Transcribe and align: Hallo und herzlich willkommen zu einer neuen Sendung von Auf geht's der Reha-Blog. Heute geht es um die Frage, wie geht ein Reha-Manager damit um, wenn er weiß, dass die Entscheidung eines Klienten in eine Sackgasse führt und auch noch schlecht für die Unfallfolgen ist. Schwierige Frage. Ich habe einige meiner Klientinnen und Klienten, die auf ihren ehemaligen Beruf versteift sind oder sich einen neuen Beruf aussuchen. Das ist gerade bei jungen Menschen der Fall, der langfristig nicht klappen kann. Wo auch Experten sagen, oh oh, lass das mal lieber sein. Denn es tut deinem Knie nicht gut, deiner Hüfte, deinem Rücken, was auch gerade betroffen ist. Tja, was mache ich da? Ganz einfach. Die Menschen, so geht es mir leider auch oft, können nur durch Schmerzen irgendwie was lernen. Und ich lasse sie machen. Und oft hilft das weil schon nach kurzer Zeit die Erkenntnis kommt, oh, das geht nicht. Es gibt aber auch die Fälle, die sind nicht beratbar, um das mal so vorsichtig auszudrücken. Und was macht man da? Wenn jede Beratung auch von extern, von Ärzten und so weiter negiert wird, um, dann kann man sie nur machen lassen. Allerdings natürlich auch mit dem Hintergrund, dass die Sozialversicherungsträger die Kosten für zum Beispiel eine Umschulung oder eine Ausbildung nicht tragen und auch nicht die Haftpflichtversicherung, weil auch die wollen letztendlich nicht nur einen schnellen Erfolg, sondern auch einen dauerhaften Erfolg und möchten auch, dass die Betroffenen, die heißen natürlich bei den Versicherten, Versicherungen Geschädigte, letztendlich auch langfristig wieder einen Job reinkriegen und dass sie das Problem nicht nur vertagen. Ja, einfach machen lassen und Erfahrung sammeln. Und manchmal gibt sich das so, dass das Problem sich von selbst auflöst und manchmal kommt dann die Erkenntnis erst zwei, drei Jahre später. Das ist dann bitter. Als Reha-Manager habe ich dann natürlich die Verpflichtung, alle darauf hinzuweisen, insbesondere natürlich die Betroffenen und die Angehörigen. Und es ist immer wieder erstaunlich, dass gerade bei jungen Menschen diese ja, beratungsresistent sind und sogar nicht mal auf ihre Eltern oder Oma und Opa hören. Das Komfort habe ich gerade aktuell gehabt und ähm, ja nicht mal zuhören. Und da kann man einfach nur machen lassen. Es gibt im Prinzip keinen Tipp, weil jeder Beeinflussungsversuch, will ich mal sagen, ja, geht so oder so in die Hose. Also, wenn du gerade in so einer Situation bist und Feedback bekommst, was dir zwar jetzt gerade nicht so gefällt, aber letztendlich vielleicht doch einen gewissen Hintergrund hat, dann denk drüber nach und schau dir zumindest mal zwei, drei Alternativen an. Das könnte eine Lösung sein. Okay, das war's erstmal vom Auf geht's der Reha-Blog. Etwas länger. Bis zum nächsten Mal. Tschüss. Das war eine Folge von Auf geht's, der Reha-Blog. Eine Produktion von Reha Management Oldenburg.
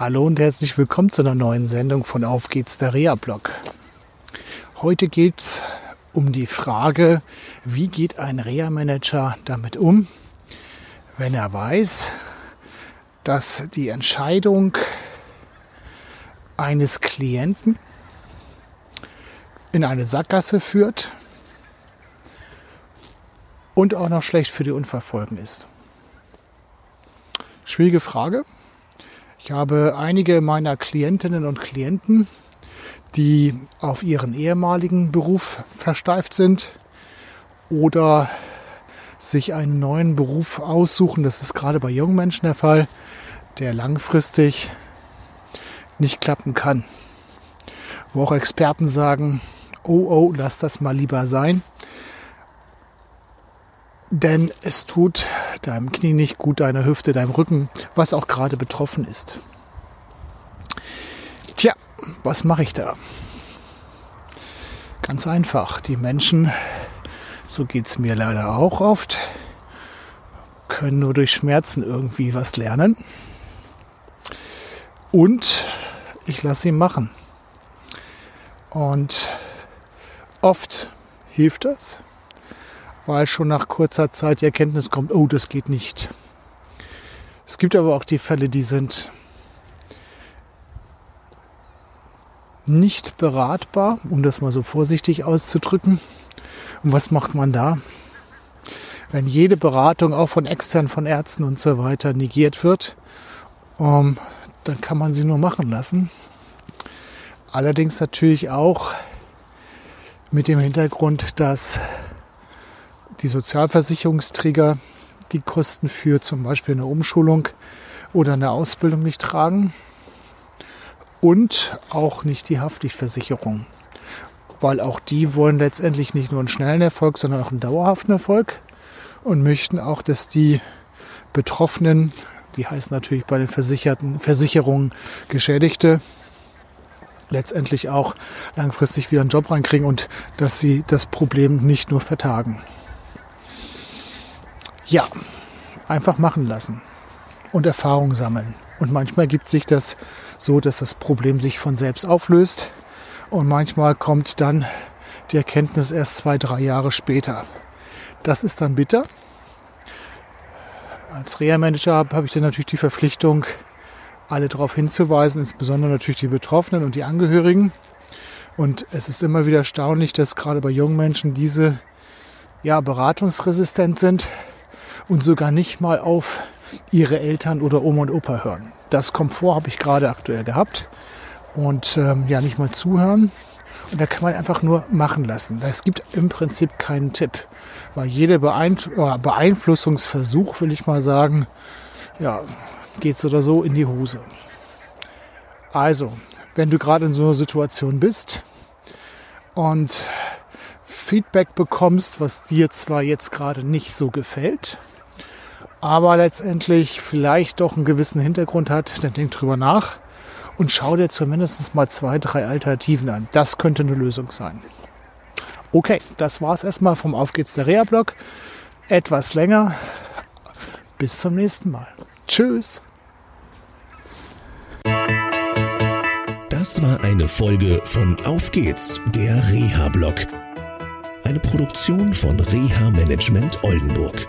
Hallo 0.00 0.24
und 0.24 0.40
herzlich 0.40 0.78
willkommen 0.78 1.12
zu 1.12 1.20
einer 1.20 1.34
neuen 1.34 1.68
Sendung 1.68 2.06
von 2.06 2.24
Auf 2.24 2.48
geht's 2.48 2.78
der 2.78 2.94
Reha-Blog. 2.94 3.50
Heute 4.80 5.08
geht 5.08 5.38
es 5.38 5.62
um 6.14 6.32
die 6.32 6.46
Frage, 6.46 7.20
wie 7.66 7.88
geht 7.88 8.18
ein 8.18 8.38
Reha-Manager 8.38 9.36
damit 9.44 9.76
um, 9.76 10.08
wenn 11.18 11.34
er 11.34 11.52
weiß, 11.52 12.12
dass 13.24 13.64
die 13.74 13.90
Entscheidung 13.90 14.78
eines 16.56 17.00
Klienten 17.00 17.78
in 19.72 19.84
eine 19.84 20.06
Sackgasse 20.06 20.60
führt 20.60 21.12
und 23.74 23.94
auch 23.94 24.08
noch 24.08 24.22
schlecht 24.22 24.50
für 24.50 24.64
die 24.64 24.70
Unfallfolgen 24.70 25.36
ist. 25.36 25.66
Schwierige 27.66 28.00
Frage. 28.00 28.46
Ich 29.42 29.52
habe 29.52 29.94
einige 29.96 30.42
meiner 30.42 30.76
Klientinnen 30.76 31.46
und 31.46 31.62
Klienten, 31.62 32.26
die 33.16 33.54
auf 33.80 34.02
ihren 34.02 34.34
ehemaligen 34.34 35.12
Beruf 35.12 35.64
versteift 35.74 36.34
sind 36.34 36.70
oder 37.70 38.28
sich 39.18 39.54
einen 39.54 39.78
neuen 39.78 40.14
Beruf 40.14 40.60
aussuchen. 40.60 41.22
Das 41.22 41.40
ist 41.40 41.54
gerade 41.54 41.80
bei 41.80 41.88
jungen 41.88 42.14
Menschen 42.14 42.44
der 42.44 42.54
Fall, 42.54 42.86
der 43.58 43.72
langfristig 43.72 44.70
nicht 45.98 46.20
klappen 46.20 46.52
kann. 46.52 46.84
Wo 48.12 48.24
auch 48.24 48.32
Experten 48.32 48.88
sagen, 48.88 49.40
oh 49.84 50.06
oh, 50.08 50.34
lass 50.36 50.58
das 50.58 50.82
mal 50.82 50.94
lieber 50.94 51.26
sein. 51.26 51.62
Denn 54.10 54.50
es 54.62 54.86
tut 54.86 55.26
deinem 55.62 55.92
Knie 55.92 56.12
nicht 56.12 56.36
gut, 56.36 56.58
deiner 56.58 56.84
Hüfte, 56.84 57.12
deinem 57.12 57.30
Rücken, 57.30 57.70
was 57.94 58.12
auch 58.12 58.26
gerade 58.26 58.56
betroffen 58.56 59.06
ist. 59.06 59.38
Tja, 61.56 61.74
was 62.24 62.42
mache 62.42 62.64
ich 62.64 62.72
da? 62.72 62.96
Ganz 65.02 65.28
einfach. 65.28 65.80
Die 65.80 65.96
Menschen, 65.96 66.50
so 67.46 67.64
geht 67.64 67.86
es 67.86 67.98
mir 68.00 68.16
leider 68.16 68.56
auch 68.56 68.80
oft, 68.80 69.16
können 70.66 70.98
nur 70.98 71.14
durch 71.14 71.30
Schmerzen 71.30 71.84
irgendwie 71.84 72.34
was 72.34 72.56
lernen. 72.56 72.96
Und 75.12 75.66
ich 76.26 76.42
lasse 76.42 76.62
sie 76.62 76.72
machen. 76.72 77.10
Und 78.70 79.30
oft 80.40 80.90
hilft 81.30 81.64
das 81.64 82.00
weil 83.10 83.26
schon 83.26 83.48
nach 83.48 83.68
kurzer 83.68 84.10
Zeit 84.12 84.40
die 84.40 84.44
Erkenntnis 84.44 84.90
kommt, 84.90 85.12
oh, 85.12 85.26
das 85.26 85.48
geht 85.48 85.68
nicht. 85.68 86.08
Es 87.44 87.58
gibt 87.58 87.74
aber 87.74 87.96
auch 87.96 88.04
die 88.04 88.18
Fälle, 88.18 88.48
die 88.48 88.62
sind 88.62 89.10
nicht 92.66 93.16
beratbar, 93.16 93.98
um 94.08 94.22
das 94.22 94.40
mal 94.40 94.52
so 94.52 94.62
vorsichtig 94.62 95.24
auszudrücken. 95.24 95.98
Und 96.84 96.92
was 96.92 97.10
macht 97.10 97.34
man 97.34 97.52
da? 97.52 97.78
Wenn 99.10 99.26
jede 99.26 99.56
Beratung 99.56 100.14
auch 100.14 100.28
von 100.28 100.46
extern, 100.46 100.86
von 100.86 101.04
Ärzten 101.04 101.42
und 101.42 101.58
so 101.58 101.78
weiter 101.78 102.12
negiert 102.12 102.62
wird, 102.62 102.94
um, 103.76 104.18
dann 104.62 104.80
kann 104.80 104.98
man 104.98 105.14
sie 105.14 105.24
nur 105.24 105.38
machen 105.38 105.68
lassen. 105.68 106.10
Allerdings 107.50 107.98
natürlich 107.98 108.50
auch 108.50 108.92
mit 110.30 110.46
dem 110.46 110.60
Hintergrund, 110.60 111.40
dass 111.40 111.80
die 113.22 113.28
Sozialversicherungsträger 113.28 114.78
die 115.32 115.40
Kosten 115.40 115.88
für 115.88 116.20
zum 116.20 116.42
Beispiel 116.42 116.74
eine 116.74 116.86
Umschulung 116.86 117.48
oder 118.12 118.32
eine 118.32 118.50
Ausbildung 118.50 119.02
nicht 119.02 119.20
tragen 119.20 119.72
und 121.20 121.78
auch 121.90 122.24
nicht 122.24 122.48
die 122.48 122.60
Haftpflichtversicherung, 122.60 123.66
weil 124.60 124.80
auch 124.80 125.00
die 125.00 125.34
wollen 125.34 125.58
letztendlich 125.58 126.14
nicht 126.14 126.32
nur 126.32 126.40
einen 126.40 126.48
schnellen 126.48 126.80
Erfolg, 126.80 127.18
sondern 127.18 127.42
auch 127.42 127.50
einen 127.50 127.60
dauerhaften 127.60 128.12
Erfolg 128.12 128.60
und 129.22 129.42
möchten 129.42 129.78
auch, 129.78 130.02
dass 130.02 130.28
die 130.28 130.60
Betroffenen, 131.32 132.12
die 132.56 132.66
heißen 132.66 132.94
natürlich 132.94 133.24
bei 133.26 133.38
den 133.38 133.46
Versicherten, 133.46 134.18
Versicherungen 134.18 134.92
Geschädigte, 135.28 136.00
letztendlich 137.28 137.88
auch 137.88 138.16
langfristig 138.56 139.12
wieder 139.12 139.20
einen 139.20 139.30
Job 139.30 139.50
reinkriegen 139.52 139.86
und 139.86 140.08
dass 140.36 140.58
sie 140.58 140.82
das 140.88 141.06
Problem 141.06 141.58
nicht 141.58 141.92
nur 141.92 142.00
vertagen. 142.00 142.60
Ja, 144.90 145.06
einfach 145.86 146.18
machen 146.18 146.46
lassen 146.46 146.82
und 147.52 147.64
Erfahrung 147.64 148.16
sammeln. 148.16 148.56
Und 148.80 148.90
manchmal 148.90 149.28
gibt 149.28 149.48
sich 149.48 149.64
das 149.64 149.96
so, 150.36 150.58
dass 150.58 150.78
das 150.78 150.96
Problem 150.96 151.38
sich 151.38 151.60
von 151.60 151.76
selbst 151.76 152.04
auflöst 152.04 152.70
und 153.30 153.46
manchmal 153.46 153.94
kommt 153.94 154.40
dann 154.40 154.64
die 155.30 155.36
Erkenntnis 155.36 155.92
erst 155.92 156.16
zwei, 156.16 156.38
drei 156.38 156.58
Jahre 156.58 156.90
später. 156.90 157.44
Das 158.24 158.42
ist 158.42 158.60
dann 158.62 158.74
bitter. 158.74 159.04
Als 161.14 161.38
Reha-Manager 161.38 161.94
habe 161.94 162.26
ich 162.26 162.32
dann 162.32 162.42
natürlich 162.42 162.66
die 162.66 162.76
Verpflichtung, 162.76 163.46
alle 164.28 164.48
darauf 164.48 164.74
hinzuweisen, 164.74 165.42
insbesondere 165.42 165.92
natürlich 165.92 166.18
die 166.18 166.26
Betroffenen 166.26 166.82
und 166.82 166.96
die 166.96 167.04
Angehörigen. 167.04 167.70
Und 168.56 168.86
es 168.90 169.08
ist 169.08 169.22
immer 169.22 169.46
wieder 169.46 169.58
erstaunlich, 169.58 170.12
dass 170.12 170.34
gerade 170.34 170.60
bei 170.60 170.70
jungen 170.70 170.96
Menschen 170.96 171.32
diese 171.32 171.78
ja, 172.64 172.80
beratungsresistent 172.80 173.96
sind 173.96 174.26
und 175.10 175.22
sogar 175.24 175.50
nicht 175.50 175.80
mal 175.80 175.98
auf 175.98 176.44
ihre 176.92 177.18
Eltern 177.18 177.62
oder 177.62 177.82
Oma 177.82 178.02
und 178.02 178.12
Opa 178.12 178.44
hören. 178.44 178.70
Das 178.90 179.12
Komfort 179.12 179.56
habe 179.56 179.66
ich 179.68 179.78
gerade 179.78 180.08
aktuell 180.08 180.44
gehabt 180.44 180.88
und 181.54 181.96
ähm, 181.96 182.26
ja 182.28 182.40
nicht 182.40 182.60
mal 182.60 182.70
zuhören. 182.70 183.32
Und 183.90 184.00
da 184.00 184.06
kann 184.06 184.22
man 184.22 184.34
einfach 184.34 184.62
nur 184.62 184.84
machen 184.88 185.24
lassen. 185.24 185.60
Es 185.68 185.82
gibt 185.82 186.04
im 186.12 186.28
Prinzip 186.28 186.78
keinen 186.78 187.12
Tipp, 187.12 187.48
weil 187.96 188.06
jeder 188.06 188.38
Beeinflussungsversuch, 188.38 190.60
will 190.60 190.72
ich 190.72 190.86
mal 190.86 191.02
sagen, 191.02 191.48
ja, 192.20 192.42
geht 193.00 193.18
so 193.18 193.26
oder 193.26 193.42
so 193.42 193.64
in 193.64 193.74
die 193.74 193.86
Hose. 193.86 194.20
Also, 195.72 196.12
wenn 196.54 196.70
du 196.70 196.78
gerade 196.78 197.06
in 197.06 197.14
so 197.14 197.24
einer 197.24 197.34
Situation 197.34 197.98
bist 197.98 198.44
und 199.54 200.04
Feedback 200.84 201.56
bekommst, 201.56 202.20
was 202.20 202.44
dir 202.44 202.70
zwar 202.70 203.02
jetzt 203.02 203.32
gerade 203.32 203.66
nicht 203.66 203.96
so 203.96 204.10
gefällt, 204.10 204.78
aber 205.80 206.16
letztendlich 206.16 207.00
vielleicht 207.00 207.60
doch 207.60 207.76
einen 207.76 207.84
gewissen 207.84 208.20
Hintergrund 208.20 208.70
hat, 208.70 209.02
dann 209.02 209.12
denk 209.12 209.30
drüber 209.30 209.56
nach 209.56 209.98
und 210.58 210.70
schau 210.70 210.96
dir 210.96 211.08
zumindest 211.08 211.74
mal 211.74 211.88
zwei, 211.88 212.18
drei 212.18 212.46
Alternativen 212.46 213.08
an. 213.08 213.28
Das 213.32 213.56
könnte 213.56 213.82
eine 213.82 213.94
Lösung 213.94 214.30
sein. 214.30 214.60
Okay, 215.72 216.00
das 216.16 216.42
war's 216.42 216.64
erstmal 216.64 216.96
vom 216.96 217.14
Auf 217.14 217.32
geht's 217.32 217.54
der 217.54 217.66
Reha-Blog. 217.66 218.14
Etwas 218.88 219.34
länger. 219.34 219.74
Bis 220.98 221.20
zum 221.20 221.36
nächsten 221.36 221.70
Mal. 221.70 221.86
Tschüss. 222.26 222.82
Das 226.50 226.82
war 226.82 227.02
eine 227.04 227.26
Folge 227.26 227.80
von 227.84 228.16
Auf 228.26 228.50
geht's, 228.50 229.00
der 229.14 229.36
Reha-Blog. 229.50 230.26
Eine 231.24 231.40
Produktion 231.40 232.12
von 232.12 232.38
Reha 232.38 232.90
Management 232.90 233.62
Oldenburg. 233.62 234.28